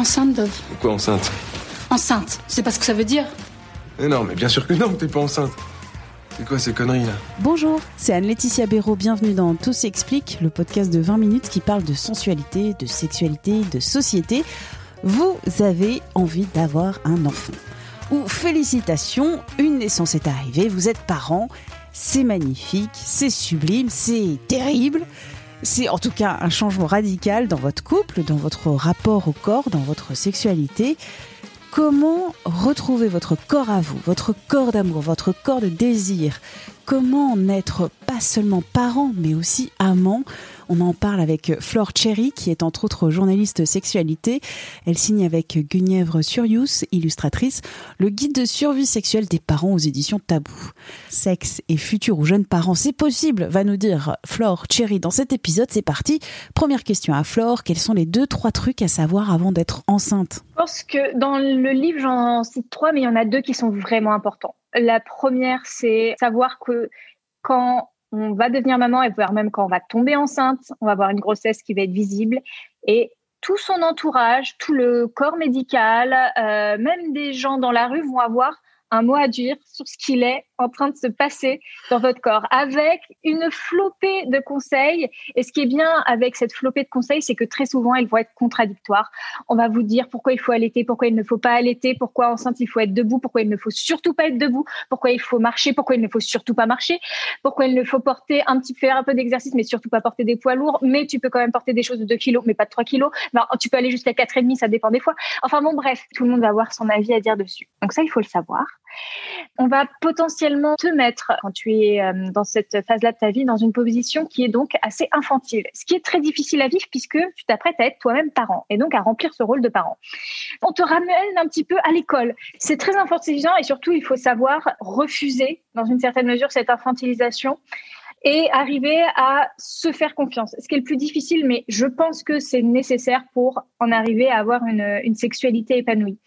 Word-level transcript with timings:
Enceinte, 0.00 0.32
Dove 0.34 0.50
Pourquoi 0.70 0.92
enceinte 0.92 1.30
Enceinte, 1.90 2.40
c'est 2.48 2.62
pas 2.62 2.70
ce 2.70 2.78
que 2.78 2.86
ça 2.86 2.94
veut 2.94 3.04
dire 3.04 3.26
Mais 3.98 4.08
non, 4.08 4.24
mais 4.24 4.34
bien 4.34 4.48
sûr 4.48 4.66
que 4.66 4.72
non, 4.72 4.88
t'es 4.94 5.08
pas 5.08 5.20
enceinte. 5.20 5.50
C'est 6.36 6.46
quoi 6.46 6.58
ces 6.58 6.72
conneries 6.72 7.04
là 7.04 7.12
Bonjour, 7.40 7.80
c'est 7.98 8.14
Anne-Laetitia 8.14 8.66
Béraud, 8.66 8.96
bienvenue 8.96 9.34
dans 9.34 9.54
Tout 9.56 9.74
s'explique, 9.74 10.38
le 10.40 10.48
podcast 10.48 10.90
de 10.90 11.00
20 11.00 11.18
minutes 11.18 11.48
qui 11.50 11.60
parle 11.60 11.82
de 11.82 11.92
sensualité, 11.92 12.74
de 12.78 12.86
sexualité, 12.86 13.60
de 13.70 13.78
société. 13.78 14.42
Vous 15.02 15.36
avez 15.58 16.00
envie 16.14 16.46
d'avoir 16.54 16.98
un 17.04 17.26
enfant. 17.26 17.52
Ou 18.10 18.26
félicitations, 18.26 19.40
une 19.58 19.78
naissance 19.78 20.14
est 20.14 20.26
arrivée, 20.26 20.68
vous 20.68 20.88
êtes 20.88 21.00
parent, 21.00 21.48
c'est 21.92 22.24
magnifique, 22.24 22.90
c'est 22.94 23.30
sublime, 23.30 23.90
c'est 23.90 24.38
terrible. 24.48 25.02
C'est 25.62 25.88
en 25.90 25.98
tout 25.98 26.10
cas 26.10 26.38
un 26.40 26.48
changement 26.48 26.86
radical 26.86 27.46
dans 27.46 27.56
votre 27.56 27.84
couple, 27.84 28.22
dans 28.22 28.36
votre 28.36 28.70
rapport 28.70 29.28
au 29.28 29.32
corps, 29.32 29.68
dans 29.68 29.80
votre 29.80 30.16
sexualité. 30.16 30.96
Comment 31.70 32.34
retrouver 32.44 33.08
votre 33.08 33.36
corps 33.36 33.70
à 33.70 33.80
vous, 33.80 33.98
votre 34.06 34.34
corps 34.48 34.72
d'amour, 34.72 35.02
votre 35.02 35.32
corps 35.32 35.60
de 35.60 35.68
désir? 35.68 36.40
Comment 36.86 37.36
n'être 37.36 37.90
pas 38.06 38.20
seulement 38.20 38.62
parent, 38.72 39.12
mais 39.14 39.34
aussi 39.34 39.70
amant? 39.78 40.24
On 40.72 40.80
en 40.82 40.94
parle 40.94 41.18
avec 41.18 41.60
Flore 41.60 41.90
Cherry, 41.96 42.30
qui 42.30 42.52
est 42.52 42.62
entre 42.62 42.84
autres 42.84 43.10
journaliste 43.10 43.64
sexualité. 43.64 44.40
Elle 44.86 44.96
signe 44.96 45.26
avec 45.26 45.58
Guenièvre 45.68 46.22
Surius, 46.22 46.84
illustratrice, 46.92 47.60
le 47.98 48.08
guide 48.08 48.36
de 48.36 48.44
survie 48.44 48.86
sexuelle 48.86 49.26
des 49.26 49.40
parents 49.40 49.72
aux 49.72 49.78
éditions 49.78 50.20
Tabou. 50.20 50.70
Sexe 51.08 51.60
et 51.68 51.76
futur 51.76 52.20
ou 52.20 52.24
jeunes 52.24 52.46
parents, 52.46 52.76
c'est 52.76 52.92
possible, 52.92 53.46
va 53.46 53.64
nous 53.64 53.76
dire 53.76 54.16
Flore 54.24 54.66
Cherry 54.70 55.00
dans 55.00 55.10
cet 55.10 55.32
épisode. 55.32 55.66
C'est 55.72 55.82
parti. 55.82 56.20
Première 56.54 56.84
question 56.84 57.14
à 57.14 57.24
Flore, 57.24 57.64
quels 57.64 57.76
sont 57.76 57.94
les 57.94 58.06
deux, 58.06 58.28
trois 58.28 58.52
trucs 58.52 58.80
à 58.80 58.86
savoir 58.86 59.32
avant 59.32 59.50
d'être 59.50 59.82
enceinte? 59.88 60.44
Je 60.50 60.54
pense 60.54 60.84
que 60.84 61.18
dans 61.18 61.38
le 61.38 61.72
livre, 61.72 61.98
j'en 61.98 62.44
cite 62.44 62.70
trois, 62.70 62.92
mais 62.92 63.00
il 63.00 63.04
y 63.04 63.08
en 63.08 63.16
a 63.16 63.24
deux 63.24 63.40
qui 63.40 63.54
sont 63.54 63.70
vraiment 63.70 64.12
importants. 64.12 64.54
La 64.74 65.00
première, 65.00 65.62
c'est 65.64 66.14
savoir 66.20 66.60
que 66.60 66.90
quand 67.42 67.88
on 68.12 68.32
va 68.32 68.48
devenir 68.48 68.78
maman, 68.78 69.02
et 69.02 69.10
voire 69.10 69.32
même 69.32 69.50
quand 69.50 69.64
on 69.64 69.68
va 69.68 69.80
tomber 69.80 70.16
enceinte, 70.16 70.72
on 70.80 70.86
va 70.86 70.92
avoir 70.92 71.10
une 71.10 71.20
grossesse 71.20 71.62
qui 71.62 71.74
va 71.74 71.82
être 71.82 71.92
visible. 71.92 72.40
Et 72.86 73.12
tout 73.40 73.56
son 73.56 73.82
entourage, 73.82 74.58
tout 74.58 74.72
le 74.72 75.06
corps 75.06 75.36
médical, 75.36 76.16
euh, 76.38 76.76
même 76.78 77.12
des 77.12 77.32
gens 77.32 77.58
dans 77.58 77.72
la 77.72 77.86
rue 77.86 78.02
vont 78.02 78.18
avoir 78.18 78.60
un 78.90 79.02
mot 79.02 79.14
à 79.14 79.28
dire 79.28 79.56
sur 79.64 79.86
ce 79.86 79.96
qu'il 79.96 80.22
est 80.22 80.44
en 80.60 80.68
train 80.68 80.90
de 80.90 80.96
se 80.96 81.06
passer 81.06 81.60
dans 81.90 81.98
votre 81.98 82.20
corps, 82.20 82.46
avec 82.50 83.00
une 83.24 83.50
flopée 83.50 84.26
de 84.26 84.38
conseils. 84.40 85.08
Et 85.34 85.42
ce 85.42 85.52
qui 85.52 85.62
est 85.62 85.66
bien 85.66 85.88
avec 86.06 86.36
cette 86.36 86.52
flopée 86.52 86.84
de 86.84 86.88
conseils, 86.88 87.22
c'est 87.22 87.34
que 87.34 87.44
très 87.44 87.66
souvent, 87.66 87.94
elles 87.94 88.06
vont 88.06 88.18
être 88.18 88.32
contradictoires. 88.34 89.10
On 89.48 89.56
va 89.56 89.68
vous 89.68 89.82
dire 89.82 90.08
pourquoi 90.08 90.32
il 90.32 90.40
faut 90.40 90.52
allaiter, 90.52 90.84
pourquoi 90.84 91.08
il 91.08 91.14
ne 91.14 91.22
faut 91.22 91.38
pas 91.38 91.52
allaiter, 91.52 91.94
pourquoi 91.98 92.30
enceinte 92.30 92.60
il 92.60 92.66
faut 92.66 92.80
être 92.80 92.94
debout, 92.94 93.18
pourquoi 93.18 93.42
il 93.42 93.48
ne 93.48 93.56
faut 93.56 93.70
surtout 93.70 94.14
pas 94.14 94.28
être 94.28 94.38
debout, 94.38 94.64
pourquoi 94.88 95.10
il 95.10 95.20
faut 95.20 95.38
marcher, 95.38 95.72
pourquoi 95.72 95.96
il 95.96 96.02
ne 96.02 96.08
faut 96.08 96.20
surtout 96.20 96.54
pas 96.54 96.66
marcher, 96.66 97.00
pourquoi 97.42 97.66
il 97.66 97.74
ne 97.74 97.84
faut 97.84 98.00
porter 98.00 98.42
un 98.46 98.60
petit 98.60 98.74
faire 98.74 98.96
un 98.96 99.02
peu 99.02 99.14
d'exercice, 99.14 99.54
mais 99.54 99.62
surtout 99.62 99.88
pas 99.88 100.00
porter 100.00 100.24
des 100.24 100.36
poids 100.36 100.54
lourds, 100.54 100.78
mais 100.82 101.06
tu 101.06 101.18
peux 101.18 101.30
quand 101.30 101.40
même 101.40 101.52
porter 101.52 101.72
des 101.72 101.82
choses 101.82 101.98
de 101.98 102.04
2 102.04 102.16
kilos, 102.16 102.44
mais 102.46 102.54
pas 102.54 102.64
de 102.64 102.70
3 102.70 102.84
kilos. 102.84 103.10
Non, 103.32 103.42
tu 103.58 103.68
peux 103.68 103.76
aller 103.76 103.90
jusqu'à 103.90 104.12
4,5, 104.12 104.56
ça 104.56 104.68
dépend 104.68 104.90
des 104.90 105.00
fois. 105.00 105.14
Enfin 105.42 105.62
bon, 105.62 105.74
bref, 105.74 106.04
tout 106.14 106.24
le 106.24 106.30
monde 106.30 106.40
va 106.40 106.48
avoir 106.48 106.72
son 106.72 106.88
avis 106.88 107.12
à 107.14 107.20
dire 107.20 107.36
dessus. 107.36 107.68
Donc 107.82 107.92
ça, 107.92 108.02
il 108.02 108.08
faut 108.08 108.20
le 108.20 108.26
savoir. 108.26 108.64
On 109.58 109.68
va 109.68 109.86
potentiellement 110.00 110.49
te 110.78 110.94
mettre, 110.94 111.32
quand 111.42 111.50
tu 111.50 111.72
es 111.72 112.00
euh, 112.00 112.30
dans 112.32 112.44
cette 112.44 112.84
phase-là 112.86 113.12
de 113.12 113.16
ta 113.18 113.30
vie, 113.30 113.44
dans 113.44 113.56
une 113.56 113.72
position 113.72 114.26
qui 114.26 114.44
est 114.44 114.48
donc 114.48 114.72
assez 114.82 115.08
infantile, 115.12 115.64
ce 115.74 115.84
qui 115.84 115.94
est 115.94 116.04
très 116.04 116.20
difficile 116.20 116.62
à 116.62 116.68
vivre 116.68 116.86
puisque 116.90 117.18
tu 117.36 117.44
t'apprêtes 117.44 117.76
à 117.78 117.86
être 117.86 117.98
toi-même 117.98 118.30
parent 118.30 118.66
et 118.70 118.76
donc 118.76 118.94
à 118.94 119.00
remplir 119.00 119.34
ce 119.34 119.42
rôle 119.42 119.60
de 119.60 119.68
parent. 119.68 119.98
On 120.62 120.72
te 120.72 120.82
ramène 120.82 121.36
un 121.36 121.46
petit 121.46 121.64
peu 121.64 121.76
à 121.84 121.92
l'école. 121.92 122.34
C'est 122.58 122.76
très 122.76 122.96
infantilisant 122.96 123.56
et 123.58 123.62
surtout, 123.62 123.92
il 123.92 124.04
faut 124.04 124.16
savoir 124.16 124.76
refuser, 124.80 125.62
dans 125.74 125.84
une 125.84 126.00
certaine 126.00 126.26
mesure, 126.26 126.50
cette 126.50 126.70
infantilisation 126.70 127.58
et 128.22 128.50
arriver 128.52 129.02
à 129.16 129.50
se 129.58 129.92
faire 129.92 130.14
confiance. 130.14 130.54
Ce 130.58 130.68
qui 130.68 130.74
est 130.74 130.78
le 130.78 130.84
plus 130.84 130.96
difficile, 130.96 131.46
mais 131.46 131.64
je 131.68 131.86
pense 131.86 132.22
que 132.22 132.38
c'est 132.38 132.62
nécessaire 132.62 133.24
pour 133.32 133.62
en 133.78 133.90
arriver 133.92 134.28
à 134.28 134.38
avoir 134.38 134.64
une, 134.66 135.00
une 135.04 135.14
sexualité 135.14 135.78
épanouie. 135.78 136.18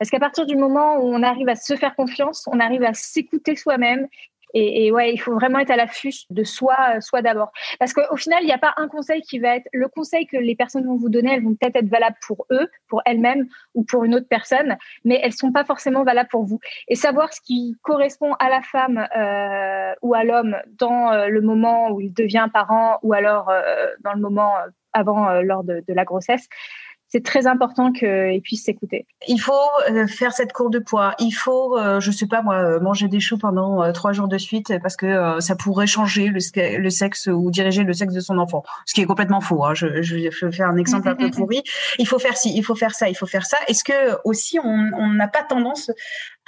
Parce 0.00 0.08
qu'à 0.08 0.18
partir 0.18 0.46
du 0.46 0.56
moment 0.56 0.96
où 0.96 1.14
on 1.14 1.22
arrive 1.22 1.50
à 1.50 1.56
se 1.56 1.76
faire 1.76 1.94
confiance, 1.94 2.48
on 2.50 2.58
arrive 2.58 2.82
à 2.82 2.94
s'écouter 2.94 3.54
soi-même. 3.54 4.08
Et, 4.54 4.90
ouais, 4.90 5.12
il 5.12 5.18
faut 5.18 5.34
vraiment 5.34 5.60
être 5.60 5.70
à 5.70 5.76
l'affût 5.76 6.12
de 6.30 6.42
soi, 6.42 6.74
euh, 6.96 7.00
soi 7.00 7.22
d'abord. 7.22 7.52
Parce 7.78 7.92
qu'au 7.92 8.16
final, 8.16 8.42
il 8.42 8.46
n'y 8.46 8.52
a 8.52 8.58
pas 8.58 8.72
un 8.78 8.88
conseil 8.88 9.20
qui 9.20 9.38
va 9.38 9.56
être 9.56 9.68
le 9.72 9.88
conseil 9.88 10.26
que 10.26 10.38
les 10.38 10.56
personnes 10.56 10.86
vont 10.86 10.96
vous 10.96 11.10
donner. 11.10 11.34
Elles 11.34 11.44
vont 11.44 11.54
peut-être 11.54 11.76
être 11.76 11.88
valables 11.88 12.16
pour 12.26 12.46
eux, 12.50 12.68
pour 12.88 13.02
elles-mêmes 13.04 13.46
ou 13.74 13.84
pour 13.84 14.04
une 14.04 14.14
autre 14.14 14.26
personne, 14.28 14.76
mais 15.04 15.20
elles 15.22 15.34
sont 15.34 15.52
pas 15.52 15.64
forcément 15.64 16.02
valables 16.02 16.30
pour 16.30 16.44
vous. 16.44 16.58
Et 16.88 16.96
savoir 16.96 17.32
ce 17.32 17.40
qui 17.42 17.76
correspond 17.82 18.32
à 18.40 18.48
la 18.48 18.62
femme 18.62 19.06
euh, 19.16 19.94
ou 20.02 20.14
à 20.14 20.24
l'homme 20.24 20.56
dans 20.78 21.12
euh, 21.12 21.28
le 21.28 21.42
moment 21.42 21.90
où 21.90 22.00
il 22.00 22.12
devient 22.12 22.48
parent 22.52 22.98
ou 23.02 23.12
alors 23.12 23.52
dans 24.00 24.14
le 24.14 24.20
moment 24.20 24.54
avant, 24.92 25.40
lors 25.42 25.62
de 25.62 25.84
la 25.86 26.04
grossesse, 26.04 26.48
c'est 27.10 27.24
très 27.24 27.46
important 27.46 27.92
qu'ils 27.92 28.40
puissent 28.42 28.64
s'écouter. 28.64 29.06
Il 29.26 29.38
faut 29.38 29.52
euh, 29.90 30.06
faire 30.06 30.32
cette 30.32 30.52
courbe 30.52 30.72
de 30.72 30.78
poids. 30.78 31.14
Il 31.18 31.32
faut, 31.32 31.76
euh, 31.76 31.98
je 31.98 32.10
sais 32.12 32.26
pas 32.26 32.42
moi, 32.42 32.56
euh, 32.56 32.80
manger 32.80 33.08
des 33.08 33.18
choux 33.18 33.36
pendant 33.36 33.92
trois 33.92 34.12
jours 34.12 34.28
de 34.28 34.38
suite 34.38 34.72
parce 34.80 34.96
que 34.96 35.40
ça 35.40 35.56
pourrait 35.56 35.88
changer 35.88 36.28
le, 36.28 36.38
le, 36.78 36.90
sexe 36.90 37.26
ou 37.26 37.50
diriger 37.50 37.82
le 37.82 37.92
sexe 37.92 38.14
de 38.14 38.20
son 38.20 38.38
enfant. 38.38 38.62
Ce 38.86 38.94
qui 38.94 39.00
est 39.00 39.06
complètement 39.06 39.40
faux. 39.40 39.64
Hein. 39.64 39.74
Je, 39.74 40.02
je, 40.02 40.16
vais 40.16 40.52
faire 40.52 40.68
un 40.68 40.76
exemple 40.76 41.08
un 41.08 41.16
peu 41.16 41.30
pourri. 41.36 41.62
Il 41.98 42.06
faut 42.06 42.20
faire 42.20 42.36
ci, 42.36 42.52
il 42.54 42.62
faut 42.62 42.76
faire 42.76 42.94
ça, 42.94 43.08
il 43.08 43.16
faut 43.16 43.26
faire 43.26 43.44
ça. 43.44 43.56
Est-ce 43.66 43.82
que 43.82 44.16
aussi 44.24 44.58
on 44.60 45.08
n'a 45.08 45.28
pas 45.28 45.42
tendance 45.42 45.90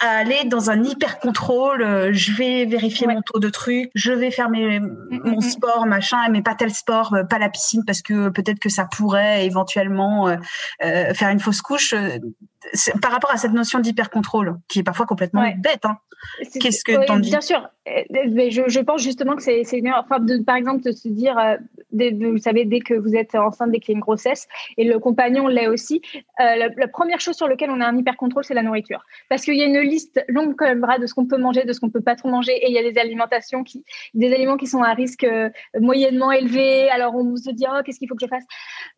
à 0.00 0.16
aller 0.16 0.44
dans 0.46 0.70
un 0.70 0.82
hyper 0.82 1.18
contrôle. 1.18 2.12
Je 2.12 2.32
vais 2.32 2.64
vérifier 2.64 3.06
ouais. 3.06 3.14
mon 3.14 3.22
taux 3.22 3.38
de 3.38 3.48
trucs, 3.48 3.90
je 3.94 4.12
vais 4.12 4.30
faire 4.30 4.50
mes, 4.50 4.80
mon 4.80 5.40
sport, 5.40 5.86
machin, 5.86 6.28
mais 6.30 6.42
pas 6.42 6.54
tel 6.54 6.72
sport, 6.72 7.16
pas 7.28 7.38
la 7.38 7.48
piscine 7.48 7.84
parce 7.86 8.02
que 8.02 8.28
peut-être 8.28 8.58
que 8.58 8.68
ça 8.68 8.84
pourrait 8.84 9.46
éventuellement 9.46 10.28
euh, 10.28 10.36
faire 11.14 11.30
une 11.30 11.40
fausse 11.40 11.62
couche. 11.62 11.94
Par 13.00 13.10
rapport 13.10 13.32
à 13.32 13.36
cette 13.36 13.52
notion 13.52 13.80
d'hyper 13.80 14.08
contrôle, 14.08 14.56
qui 14.68 14.78
est 14.78 14.84
parfois 14.84 15.04
complètement 15.04 15.42
ouais. 15.42 15.56
bête. 15.58 15.84
Hein. 15.84 15.96
Qu'est-ce 16.60 16.84
que 16.84 16.96
oui, 16.96 17.06
t'en 17.06 17.18
dis? 17.18 17.30
Bien 17.30 17.40
sûr, 17.40 17.68
mais 18.30 18.50
je, 18.50 18.62
je, 18.68 18.80
pense 18.80 19.02
justement 19.02 19.34
que 19.34 19.42
c'est 19.42 19.62
une 19.72 19.92
enfin, 19.92 20.20
de, 20.20 20.38
par 20.38 20.56
exemple, 20.56 20.82
de 20.82 20.92
se 20.92 21.08
dire, 21.08 21.36
de, 21.92 22.26
vous 22.26 22.38
savez, 22.38 22.64
dès 22.64 22.80
que 22.80 22.94
vous 22.94 23.14
êtes 23.14 23.34
enceinte, 23.34 23.70
dès 23.70 23.78
qu'il 23.78 23.92
y 23.92 23.94
a 23.94 23.98
une 23.98 24.00
grossesse, 24.00 24.48
et 24.76 24.84
le 24.84 24.98
compagnon 24.98 25.48
l'est 25.48 25.68
aussi, 25.68 26.02
euh, 26.40 26.68
la, 26.76 26.88
première 26.88 27.20
chose 27.20 27.36
sur 27.36 27.48
laquelle 27.48 27.70
on 27.70 27.80
a 27.80 27.86
un 27.86 27.96
hyper 27.96 28.16
contrôle, 28.16 28.44
c'est 28.44 28.54
la 28.54 28.62
nourriture. 28.62 29.04
Parce 29.28 29.42
qu'il 29.42 29.56
y 29.56 29.62
a 29.62 29.66
une 29.66 29.80
liste 29.80 30.24
longue 30.28 30.56
comme 30.56 30.80
bras 30.80 30.98
de 30.98 31.06
ce 31.06 31.14
qu'on 31.14 31.26
peut 31.26 31.38
manger, 31.38 31.64
de 31.64 31.72
ce 31.72 31.80
qu'on 31.80 31.90
peut 31.90 32.00
pas 32.00 32.16
trop 32.16 32.28
manger, 32.28 32.52
et 32.52 32.68
il 32.68 32.74
y 32.74 32.78
a 32.78 32.90
des 32.90 32.98
alimentations 32.98 33.64
qui, 33.64 33.84
des 34.14 34.32
aliments 34.32 34.56
qui 34.56 34.66
sont 34.66 34.82
à 34.82 34.94
risque 34.94 35.24
euh, 35.24 35.50
moyennement 35.80 36.32
élevé. 36.32 36.88
Alors 36.90 37.14
on 37.14 37.36
se 37.36 37.50
dit, 37.50 37.64
oh, 37.68 37.80
qu'est-ce 37.84 37.98
qu'il 37.98 38.08
faut 38.08 38.14
que 38.14 38.24
je 38.24 38.28
fasse? 38.28 38.44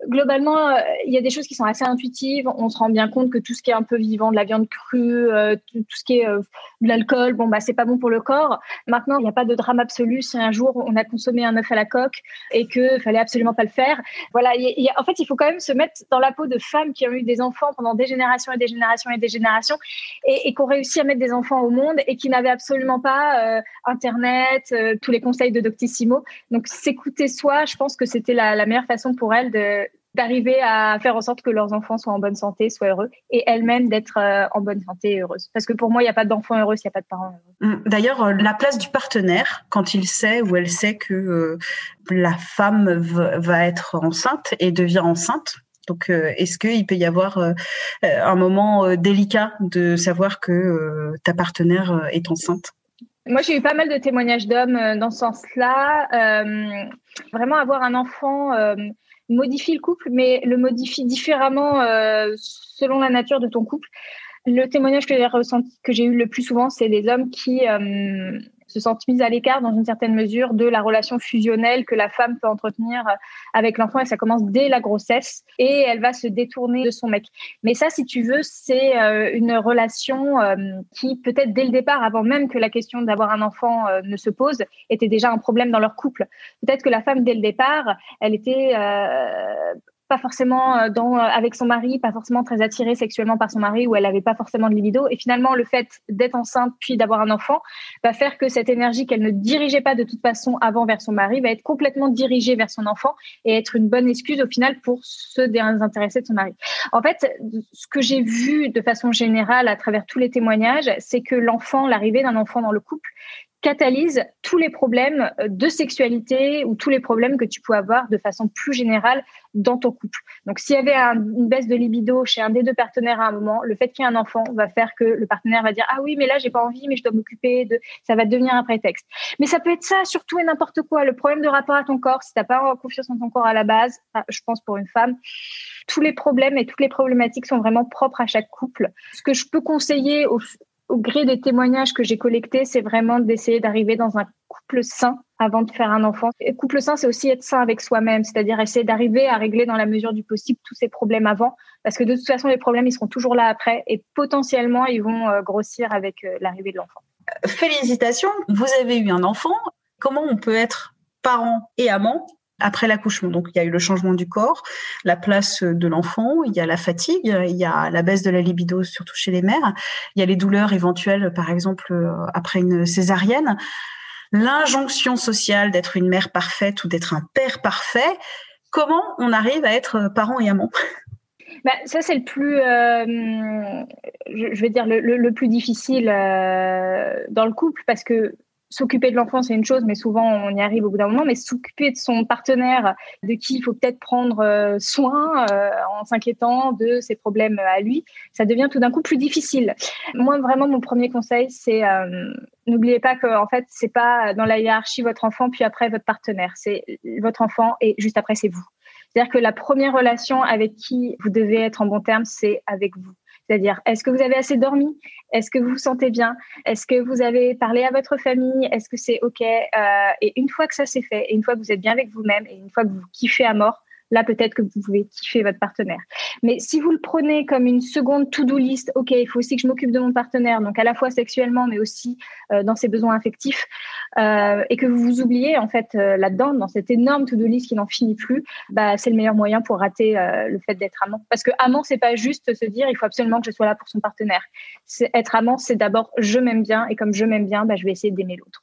Globalement, 0.09 0.69
euh, 0.69 0.81
il 1.07 1.13
y 1.13 1.19
a 1.19 1.21
des 1.21 1.31
choses 1.31 1.47
qui 1.47 1.55
sont 1.55 1.65
assez 1.65 1.85
intuitives. 1.85 2.49
On 2.57 2.69
se 2.69 2.79
rend 2.79 2.91
bien 2.91 3.09
compte 3.09 3.31
que 3.31 3.39
tout 3.39 3.55
ce 3.55 3.63
qui 3.63 3.71
est 3.71 3.75
un 3.75 3.83
peu 3.83 3.97
vivant, 3.97 4.31
de 4.31 4.37
la 4.37 4.45
viande 4.45 4.69
crue, 4.69 5.29
tout, 5.73 5.85
ce 5.89 6.05
qui 6.05 6.21
est 6.21 6.27
de 6.27 6.89
l'alcool, 6.89 7.35
bon 7.35 7.47
bah 7.49 7.61
c'est 7.61 7.75
pas 7.75 7.85
bon 7.85 7.99
pour 7.99 8.11
le 8.11 8.21
corps. 8.21 8.61
Maintenant, 8.87 9.19
il 9.19 9.23
n'y 9.23 9.29
a 9.29 9.33
pas 9.33 9.45
de 9.45 9.55
drame 9.55 9.81
absolu 9.81 10.23
si 10.23 10.39
un 10.39 10.53
jour 10.53 10.73
on 10.87 10.97
a 10.97 11.05
consommé 11.05 11.45
un 11.45 11.57
œuf 11.57 11.71
à 11.71 11.75
la 11.75 11.85
coque 11.85 12.21
et 12.53 12.67
que 12.67 12.84
fallait 13.03 13.19
absolument 13.19 13.55
pas 13.55 13.65
le 13.65 13.69
faire. 13.69 14.01
Voilà, 14.33 14.51
en 14.97 15.05
fait, 15.05 15.19
il 15.19 15.27
faut 15.27 15.37
quand 15.37 15.47
même 15.47 15.61
se 15.61 15.73
mettre 15.73 16.03
dans 16.11 16.19
la 16.19 16.33
peau 16.33 16.47
de 16.47 16.59
femmes 16.59 16.93
qui 16.93 17.07
ont 17.09 17.13
eu 17.13 17.23
des 17.23 17.41
enfants 17.41 17.69
pendant 17.77 17.95
des 17.95 18.07
générations 18.07 18.53
et 18.53 18.59
des 18.59 18.69
générations 18.69 19.11
et 19.11 19.19
des 19.19 19.29
générations 19.29 19.77
et, 20.27 20.49
et 20.49 20.55
qui 20.55 20.61
ont 20.61 20.67
réussi 20.67 21.01
à 21.01 21.05
mettre 21.05 21.21
des 21.21 21.33
enfants 21.33 21.61
au 21.61 21.71
monde 21.71 21.97
et 22.07 22.17
qui 22.17 22.29
n'avaient 22.29 22.51
absolument 22.51 23.01
pas 23.01 23.59
euh, 23.59 23.63
Internet, 23.85 24.65
euh, 24.73 24.95
tous 25.01 25.11
les 25.11 25.21
conseils 25.21 25.53
de 25.53 25.61
Doctissimo. 25.61 26.25
Donc, 26.51 26.67
s'écouter 26.69 27.29
soi, 27.29 27.65
je 27.65 27.77
pense 27.77 27.97
que 27.97 28.07
c'était 28.07 28.35
la, 28.35 28.55
la, 28.55 28.67
meilleure 28.67 28.87
façon 28.87 29.15
pour 29.15 29.35
elles 29.35 29.51
de 29.51 29.87
d'arriver 30.15 30.61
à 30.63 30.99
faire 31.01 31.17
en 31.17 31.21
sorte 31.21 31.43
que 31.43 31.51
leurs 31.51 31.73
enfants 31.73 31.99
soient 31.99 32.13
en 32.13 32.19
bonne 32.19 32.37
santé, 32.37 32.71
soient 32.71 32.89
heureux, 32.89 33.11
et 33.31 33.43
elles-mêmes 33.47 33.89
d'être 33.89 34.17
euh, 34.17 34.47
en 34.53 34.61
bonne 34.61 34.81
santé 34.81 35.13
et 35.13 35.21
heureuses. 35.21 35.51
Parce 35.53 35.67
que 35.67 35.73
pour 35.73 35.91
moi, 35.91 36.03
il 36.03 36.05
n'y 36.05 36.11
a 36.11 36.15
pas 36.15 36.25
d'enfants 36.25 36.59
heureux 36.59 36.77
s'il 36.77 36.89
n'y 36.89 36.93
a 36.93 36.93
pas 36.93 37.01
de 37.01 37.07
parents 37.07 37.41
heureux. 37.63 37.73
Hum, 37.73 37.83
d'ailleurs, 37.85 38.23
euh, 38.23 38.33
la 38.33 38.55
place 38.55 38.79
du 38.79 38.89
partenaire, 38.89 39.65
quand 39.71 39.95
il 39.95 40.07
sait 40.07 40.41
ou 40.41 40.57
elle 40.57 40.71
sait 40.71 40.97
que 40.97 41.15
euh, 41.15 41.59
la 42.11 42.35
femme 42.35 42.91
va 42.95 43.67
être 43.67 43.97
enceinte 43.97 44.55
et 44.61 44.71
devient 44.71 45.01
enceinte, 45.01 45.57
donc, 45.87 46.09
est-ce 46.09 46.57
qu'il 46.57 46.87
peut 46.87 46.95
y 46.95 47.05
avoir 47.05 47.39
un 48.03 48.35
moment 48.37 48.97
délicat 48.97 49.53
de 49.61 49.97
savoir 49.97 50.41
que 50.41 51.13
ta 51.25 51.35
partenaire 51.35 52.09
est 52.11 52.31
enceinte? 52.31 52.73
Moi, 53.27 53.43
j'ai 53.43 53.59
eu 53.59 53.61
pas 53.61 53.75
mal 53.75 53.91
de 53.91 53.99
témoignages 53.99 54.47
d'hommes 54.47 54.99
dans 54.99 55.11
ce 55.11 55.19
sens-là. 55.19 56.09
vraiment, 57.35 57.57
avoir 57.57 57.83
un 57.83 57.93
enfant 57.93 58.53
modifie 59.29 59.75
le 59.75 59.81
couple, 59.81 60.09
mais 60.11 60.41
le 60.45 60.57
modifie 60.57 61.05
différemment 61.05 61.81
euh, 61.81 62.35
selon 62.37 63.01
la 63.01 63.11
nature 63.11 63.41
de 63.41 63.49
ton 63.49 63.65
couple. 63.65 63.89
Le 64.47 64.67
témoignage 64.67 65.07
que 65.07 65.15
j'ai 65.15 65.27
ressenti, 65.27 65.79
que 65.83 65.93
j'ai 65.93 66.05
eu 66.05 66.15
le 66.15 66.27
plus 66.27 66.43
souvent, 66.43 66.69
c'est 66.69 66.89
des 66.89 67.09
hommes 67.09 67.31
qui 67.31 67.67
euh, 67.67 68.39
se 68.75 68.81
sentent 68.81 69.07
mis 69.07 69.23
à 69.23 69.29
l'écart 69.29 69.63
dans 69.63 69.73
une 69.73 69.85
certaine 69.85 70.15
mesure 70.15 70.53
de 70.53 70.67
la 70.67 70.83
relation 70.83 71.21
fusionnelle 71.21 71.85
que 71.85 71.95
la 71.95 72.09
femme 72.09 72.39
peut 72.41 72.49
entretenir 72.49 73.05
avec 73.53 73.79
l'enfant 73.79 74.01
et 74.01 74.05
ça 74.05 74.17
commence 74.17 74.45
dès 74.47 74.69
la 74.69 74.81
grossesse 74.81 75.45
et 75.61 75.85
elle 75.87 76.01
va 76.01 76.13
se 76.13 76.27
détourner 76.27 76.85
de 76.85 76.91
son 76.91 77.07
mec. 77.07 77.27
Mais 77.63 77.75
ça, 77.75 77.89
si 77.89 78.05
tu 78.05 78.23
veux, 78.23 78.41
c'est 78.43 79.01
euh, 79.01 79.31
une 79.33 79.57
relation 79.57 80.41
euh, 80.41 80.57
qui 80.93 81.21
peut-être 81.21 81.53
dès 81.53 81.65
le 81.65 81.71
départ, 81.71 82.03
avant 82.03 82.25
même 82.25 82.49
que 82.49 82.59
la 82.59 82.69
question 82.69 83.03
d'avoir 83.03 83.31
un 83.31 83.43
enfant 83.43 83.87
euh, 83.87 84.01
ne 84.03 84.17
se 84.17 84.31
pose, 84.31 84.59
était 84.91 85.09
déjà 85.09 85.31
un 85.31 85.39
problème 85.39 85.71
dans 85.71 85.79
leur 85.79 85.95
couple. 85.95 86.27
Peut-être 86.67 86.83
que 86.83 86.91
la 86.91 87.03
femme 87.03 87.23
dès 87.23 87.35
le 87.35 87.41
départ, 87.41 87.97
elle 88.21 88.35
était 88.35 88.75
pas 90.09 90.19
forcément 90.19 90.77
euh, 90.77 90.89
euh, 90.89 91.17
avec 91.17 91.55
son 91.55 91.67
mari, 91.67 91.99
pas 91.99 92.13
forcément 92.13 92.45
très 92.45 92.61
attirée 92.63 92.95
sexuellement 92.95 93.37
par 93.37 93.51
son 93.51 93.61
mari, 93.61 93.87
ou 93.87 93.97
elle 93.97 94.03
n'avait 94.03 94.21
pas 94.21 94.35
forcément 94.35 94.69
de 94.69 94.75
libido. 94.75 95.07
Et 95.11 95.17
finalement, 95.17 95.55
le 95.55 95.65
fait 95.65 95.89
d'être 96.09 96.35
enceinte 96.35 96.73
puis 96.81 96.97
d'avoir 96.97 97.21
un 97.21 97.31
enfant 97.31 97.61
va 98.03 98.13
faire 98.13 98.39
que 98.39 98.49
cette 98.49 98.69
énergie 98.69 99.07
qu'elle 99.07 99.23
ne 99.23 99.31
dirigeait 99.31 99.81
pas 99.81 99.95
de 99.95 100.05
toute 100.05 100.21
façon 100.21 100.57
avant 100.61 100.87
vers 100.87 101.01
son 101.01 101.13
mari 101.13 101.41
va 101.41 101.51
être 101.51 101.63
complètement 101.63 102.09
dirigée 102.09 102.55
vers 102.55 102.71
son 102.71 102.87
enfant 102.87 103.15
et 103.45 103.57
être 103.57 103.77
une 103.77 103.89
bonne 103.89 104.09
excuse 104.09 104.41
au 104.41 104.47
final 104.47 104.81
pour 104.81 104.99
se 105.03 105.41
désintéresser 105.41 106.21
de 106.21 106.27
son 106.27 106.35
mari. 106.35 106.55
En 106.93 107.03
fait, 107.03 107.27
ce 107.73 107.87
que 107.87 108.01
j'ai 108.01 108.23
vu 108.23 108.69
de 108.69 108.81
façon 108.83 109.13
générale 109.13 109.69
à 109.69 109.77
travers 109.77 110.05
tous 110.07 110.19
les 110.19 110.31
témoignages, 110.31 110.91
c'est 110.99 111.23
que 111.23 111.35
l'enfant, 111.35 111.87
l'arrivée 111.87 112.23
d'un 112.23 112.37
enfant 112.37 112.61
dans 112.61 112.73
le 112.73 112.81
couple, 112.81 113.09
catalyse 113.65 114.23
tous 114.43 114.59
les 114.59 114.69
problèmes 114.69 115.33
euh, 115.41 115.49
de 115.49 115.69
sexualité 115.69 116.65
ou 116.67 116.75
tous 116.75 116.91
les 116.91 117.01
problèmes 117.01 117.39
que 117.39 117.47
tu 117.47 117.63
peux 117.63 117.73
avoir 117.73 118.09
de 118.11 118.19
façon 118.19 118.47
plus 118.47 118.75
générale 118.75 119.25
dans 119.55 119.79
ton 119.79 119.91
couple. 119.91 120.19
Donc, 120.45 120.59
s'il 120.59 120.77
y 120.77 120.79
avait 120.79 120.95
une 120.95 121.49
baisse 121.49 121.67
de 121.67 121.75
libido 121.75 122.27
chez 122.27 122.43
un 122.43 122.51
des 122.51 122.63
deux 122.63 122.75
partenaires 122.75 123.21
à 123.21 123.29
un 123.29 123.33
moment, 123.33 123.63
le 123.63 123.75
fait 123.75 123.89
qu'il 123.89 124.05
y 124.05 124.07
ait 124.07 124.11
un 124.11 124.17
enfant 124.17 124.45
va 124.55 124.69
faire 124.69 124.91
que 124.99 125.05
le 125.05 125.27
partenaire 125.27 125.63
va 125.63 125.73
dire 125.73 125.87
ah 125.89 126.03
oui 126.03 126.15
mais 126.17 126.27
là 126.27 126.37
j'ai 126.39 126.51
pas 126.51 126.63
envie 126.63 126.87
mais 126.89 126.97
je 126.97 127.03
dois 127.03 127.13
m'occuper 127.13 127.65
de 127.65 127.81
ça 128.03 128.15
va 128.15 128.27
devenir 128.27 128.53
un 128.53 128.65
prétexte. 128.65 129.07
Mais 129.39 129.47
ça 129.47 129.61
peut 129.61 129.73
être 129.73 129.83
ça 129.83 130.05
surtout 130.05 130.39
et 130.39 130.45
n'importe 130.45 130.83
quoi. 130.83 131.05
Le 131.05 131.17
problème 131.17 131.41
de 131.41 131.49
rapport 131.49 131.77
à 131.77 131.85
ton 131.85 131.99
corps, 131.99 132.23
si 132.23 132.35
t'as 132.35 132.45
pas 132.45 132.77
confiance 132.83 133.09
en 133.09 133.19
ton 133.19 133.31
corps 133.31 133.47
à 133.47 133.55
la 133.55 133.65
base, 133.65 133.99
je 134.29 134.41
pense 134.45 134.61
pour 134.61 134.77
une 134.77 134.89
femme, 134.89 135.17
tous 135.87 136.03
les 136.03 136.13
problèmes 136.13 136.59
et 136.59 136.67
toutes 136.67 136.81
les 136.81 136.89
problématiques 136.91 137.47
sont 137.47 137.59
vraiment 137.59 137.87
propres 137.87 138.21
à 138.21 138.27
chaque 138.27 138.51
couple. 138.51 138.91
Ce 139.15 139.23
que 139.23 139.33
je 139.33 139.47
peux 139.51 139.63
conseiller 139.63 140.27
au, 140.27 140.39
au 140.95 140.99
gré 140.99 141.25
des 141.25 141.41
témoignages 141.41 141.93
que 141.93 142.05
j'ai 142.05 142.19
collectés, 142.19 142.65
c'est 142.65 142.81
vraiment 142.81 143.19
d'essayer 143.19 143.59
d'arriver 143.59 143.97
dans 143.97 144.17
un 144.17 144.27
couple 144.47 144.85
sain 144.85 145.19
avant 145.39 145.63
de 145.63 145.73
faire 145.73 145.91
un 145.91 146.05
enfant. 146.05 146.31
Et 146.39 146.55
couple 146.55 146.81
sain, 146.81 146.95
c'est 146.95 147.09
aussi 147.09 147.29
être 147.29 147.43
sain 147.43 147.61
avec 147.61 147.81
soi-même, 147.81 148.23
c'est-à-dire 148.23 148.61
essayer 148.61 148.85
d'arriver 148.85 149.27
à 149.27 149.37
régler 149.37 149.67
dans 149.67 149.75
la 149.75 149.87
mesure 149.87 150.13
du 150.13 150.23
possible 150.23 150.61
tous 150.63 150.77
ces 150.77 150.89
problèmes 150.89 151.27
avant, 151.27 151.57
parce 151.83 151.99
que 151.99 152.05
de 152.05 152.15
toute 152.15 152.27
façon, 152.27 152.47
les 152.47 152.59
problèmes, 152.59 152.87
ils 152.87 152.93
seront 152.93 153.09
toujours 153.09 153.35
là 153.35 153.47
après, 153.49 153.83
et 153.89 154.05
potentiellement, 154.15 154.87
ils 154.87 155.03
vont 155.03 155.29
euh, 155.29 155.43
grossir 155.43 155.93
avec 155.93 156.23
euh, 156.23 156.39
l'arrivée 156.41 156.71
de 156.71 156.77
l'enfant. 156.77 157.01
Félicitations, 157.45 158.31
vous 158.49 158.67
avez 158.81 158.99
eu 158.99 159.11
un 159.11 159.25
enfant. 159.25 159.55
Comment 159.99 160.23
on 160.23 160.37
peut 160.37 160.55
être 160.55 160.95
parent 161.23 161.71
et 161.77 161.91
amant 161.91 162.25
après 162.61 162.87
l'accouchement. 162.87 163.31
Donc 163.31 163.49
il 163.55 163.59
y 163.59 163.61
a 163.61 163.65
eu 163.65 163.71
le 163.71 163.79
changement 163.79 164.15
du 164.15 164.29
corps, 164.29 164.63
la 165.05 165.17
place 165.17 165.63
de 165.63 165.89
l'enfant, 165.89 166.43
il 166.45 166.53
y 166.53 166.61
a 166.61 166.67
la 166.67 166.77
fatigue, 166.77 167.37
il 167.49 167.57
y 167.57 167.65
a 167.65 167.91
la 167.91 168.03
baisse 168.03 168.23
de 168.23 168.31
la 168.31 168.41
libido 168.41 168.83
surtout 168.83 169.15
chez 169.17 169.31
les 169.31 169.43
mères, 169.43 169.75
il 170.15 170.21
y 170.21 170.23
a 170.23 170.27
les 170.27 170.37
douleurs 170.37 170.73
éventuelles 170.73 171.33
par 171.35 171.51
exemple 171.51 171.93
euh, 171.93 172.13
après 172.33 172.61
une 172.61 172.87
césarienne, 172.87 173.57
l'injonction 174.33 175.17
sociale 175.17 175.71
d'être 175.71 175.97
une 175.97 176.09
mère 176.09 176.31
parfaite 176.31 176.85
ou 176.85 176.89
d'être 176.89 177.15
un 177.15 177.23
père 177.35 177.61
parfait. 177.63 178.01
Comment 178.71 179.03
on 179.19 179.33
arrive 179.33 179.65
à 179.65 179.73
être 179.73 180.11
parent 180.15 180.41
et 180.41 180.49
amant? 180.49 180.71
Bah, 181.65 181.73
ça, 181.87 182.03
c'est 182.03 182.17
le 182.17 182.25
plus, 182.25 182.59
euh, 182.59 183.85
je, 184.27 184.61
vais 184.61 184.69
dire, 184.69 184.85
le, 184.87 185.31
plus 185.31 185.49
difficile 185.49 186.11
euh, 186.11 187.25
dans 187.31 187.47
le 187.47 187.53
couple 187.53 187.83
parce 187.87 188.05
que 188.05 188.35
s'occuper 188.75 189.13
de 189.13 189.17
l'enfant, 189.17 189.41
c'est 189.43 189.55
une 189.55 189.65
chose, 189.65 189.85
mais 189.87 189.95
souvent 189.95 190.25
on 190.25 190.51
y 190.57 190.61
arrive 190.61 190.85
au 190.85 190.91
bout 190.91 190.97
d'un 190.97 191.07
moment. 191.07 191.25
Mais 191.25 191.37
s'occuper 191.37 191.93
de 191.93 191.97
son 191.97 192.25
partenaire, 192.25 192.95
de 193.23 193.35
qui 193.35 193.57
il 193.57 193.63
faut 193.63 193.73
peut-être 193.73 194.01
prendre 194.01 194.41
euh, 194.41 194.77
soin 194.81 195.47
euh, 195.53 195.71
en 195.93 196.05
s'inquiétant 196.05 196.73
de 196.73 197.01
ses 197.01 197.15
problèmes 197.15 197.61
à 197.61 197.81
lui, 197.81 198.05
ça 198.33 198.45
devient 198.45 198.69
tout 198.71 198.81
d'un 198.81 198.91
coup 198.91 199.03
plus 199.03 199.17
difficile. 199.17 199.75
Moi, 200.15 200.39
vraiment, 200.39 200.67
mon 200.67 200.81
premier 200.81 201.09
conseil, 201.09 201.51
c'est 201.51 201.85
euh, 201.85 202.33
n'oubliez 202.67 202.99
pas 202.99 203.15
que 203.15 203.27
en 203.27 203.47
fait, 203.47 203.65
c'est 203.69 203.93
pas 203.93 204.35
dans 204.35 204.45
la 204.45 204.59
hiérarchie 204.59 205.03
votre 205.03 205.25
enfant, 205.25 205.51
puis 205.51 205.63
après 205.63 205.89
votre 205.89 206.05
partenaire. 206.05 206.53
C'est 206.57 206.85
votre 207.23 207.43
enfant 207.43 207.75
et 207.81 207.95
juste 207.99 208.19
après, 208.19 208.35
c'est 208.35 208.49
vous. 208.49 208.65
C'est-à-dire 209.09 209.33
que 209.33 209.39
la 209.39 209.53
première 209.53 209.93
relation 209.93 210.43
avec 210.43 210.75
qui 210.75 211.17
vous 211.21 211.31
devez 211.31 211.61
être 211.61 211.81
en 211.81 211.87
bon 211.87 212.01
terme, 212.01 212.25
c'est 212.25 212.63
avec 212.67 212.97
vous. 212.97 213.13
C'est-à-dire, 213.49 213.81
est-ce 213.85 214.03
que 214.03 214.11
vous 214.11 214.23
avez 214.23 214.37
assez 214.37 214.57
dormi? 214.57 214.99
Est-ce 215.33 215.51
que 215.51 215.59
vous 215.59 215.71
vous 215.71 215.79
sentez 215.79 216.11
bien? 216.11 216.35
Est-ce 216.65 216.87
que 216.87 217.01
vous 217.01 217.21
avez 217.21 217.55
parlé 217.55 217.85
à 217.85 217.91
votre 217.91 218.17
famille? 218.17 218.69
Est-ce 218.73 218.89
que 218.89 218.97
c'est 218.97 219.19
OK? 219.23 219.41
Euh, 219.43 220.11
Et 220.21 220.33
une 220.37 220.49
fois 220.49 220.67
que 220.67 220.75
ça 220.75 220.87
c'est 220.87 221.03
fait, 221.03 221.27
et 221.29 221.35
une 221.35 221.43
fois 221.43 221.55
que 221.55 221.59
vous 221.59 221.73
êtes 221.73 221.81
bien 221.81 221.93
avec 221.93 222.09
vous-même, 222.11 222.47
et 222.47 222.55
une 222.55 222.71
fois 222.71 222.85
que 222.85 222.89
vous 222.89 223.03
kiffez 223.13 223.45
à 223.45 223.55
mort, 223.55 223.83
là 224.15 224.25
peut-être 224.25 224.55
que 224.55 224.63
vous 224.63 224.81
pouvez 224.83 225.07
kiffer 225.07 225.43
votre 225.43 225.59
partenaire. 225.59 226.01
Mais 226.43 226.59
si 226.61 226.81
vous 226.81 226.91
le 226.91 227.01
prenez 227.01 227.45
comme 227.45 227.67
une 227.67 227.81
seconde 227.81 228.31
to-do 228.31 228.57
list, 228.57 228.93
ok, 228.95 229.11
il 229.11 229.27
faut 229.27 229.41
aussi 229.41 229.57
que 229.57 229.63
je 229.63 229.67
m'occupe 229.67 229.91
de 229.91 229.99
mon 229.99 230.13
partenaire, 230.13 230.61
donc 230.61 230.79
à 230.79 230.85
la 230.85 230.95
fois 230.95 231.11
sexuellement, 231.11 231.67
mais 231.67 231.79
aussi 231.79 232.17
euh, 232.53 232.63
dans 232.63 232.77
ses 232.77 232.89
besoins 232.89 233.17
affectifs, 233.17 233.67
euh, 234.17 234.65
et 234.71 234.77
que 234.77 234.87
vous 234.87 234.99
vous 234.99 235.21
oubliez 235.21 235.59
en 235.59 235.69
fait 235.69 235.89
euh, 235.97 236.17
là-dedans, 236.17 236.55
dans 236.55 236.69
cette 236.69 236.91
énorme 236.91 237.27
to-do 237.27 237.47
list 237.47 237.69
qui 237.69 237.75
n'en 237.75 237.87
finit 237.87 238.15
plus, 238.15 238.45
bah, 238.71 238.97
c'est 238.97 239.11
le 239.11 239.17
meilleur 239.17 239.35
moyen 239.35 239.61
pour 239.61 239.79
rater 239.81 240.15
le 240.15 240.59
fait 240.61 240.75
d'être 240.75 241.03
amant. 241.03 241.25
Parce 241.29 241.43
que 241.43 241.51
amant, 241.59 241.83
c'est 241.83 241.99
pas 241.99 242.15
juste 242.15 242.55
se 242.55 242.65
dire 242.65 242.89
il 242.89 242.97
faut 242.97 243.07
absolument 243.07 243.41
que 243.41 243.47
je 243.47 243.51
sois 243.51 243.67
là 243.67 243.75
pour 243.75 243.89
son 243.89 243.99
partenaire. 243.99 244.43
Être 245.13 245.35
amant, 245.35 245.59
c'est 245.59 245.77
d'abord 245.77 246.11
je 246.19 246.39
m'aime 246.39 246.63
bien, 246.63 246.87
et 246.89 246.97
comme 246.97 247.13
je 247.13 247.25
m'aime 247.25 247.47
bien, 247.47 247.65
bah, 247.65 247.75
je 247.77 247.85
vais 247.85 247.91
essayer 247.91 248.13
d'aimer 248.13 248.37
l'autre. 248.37 248.63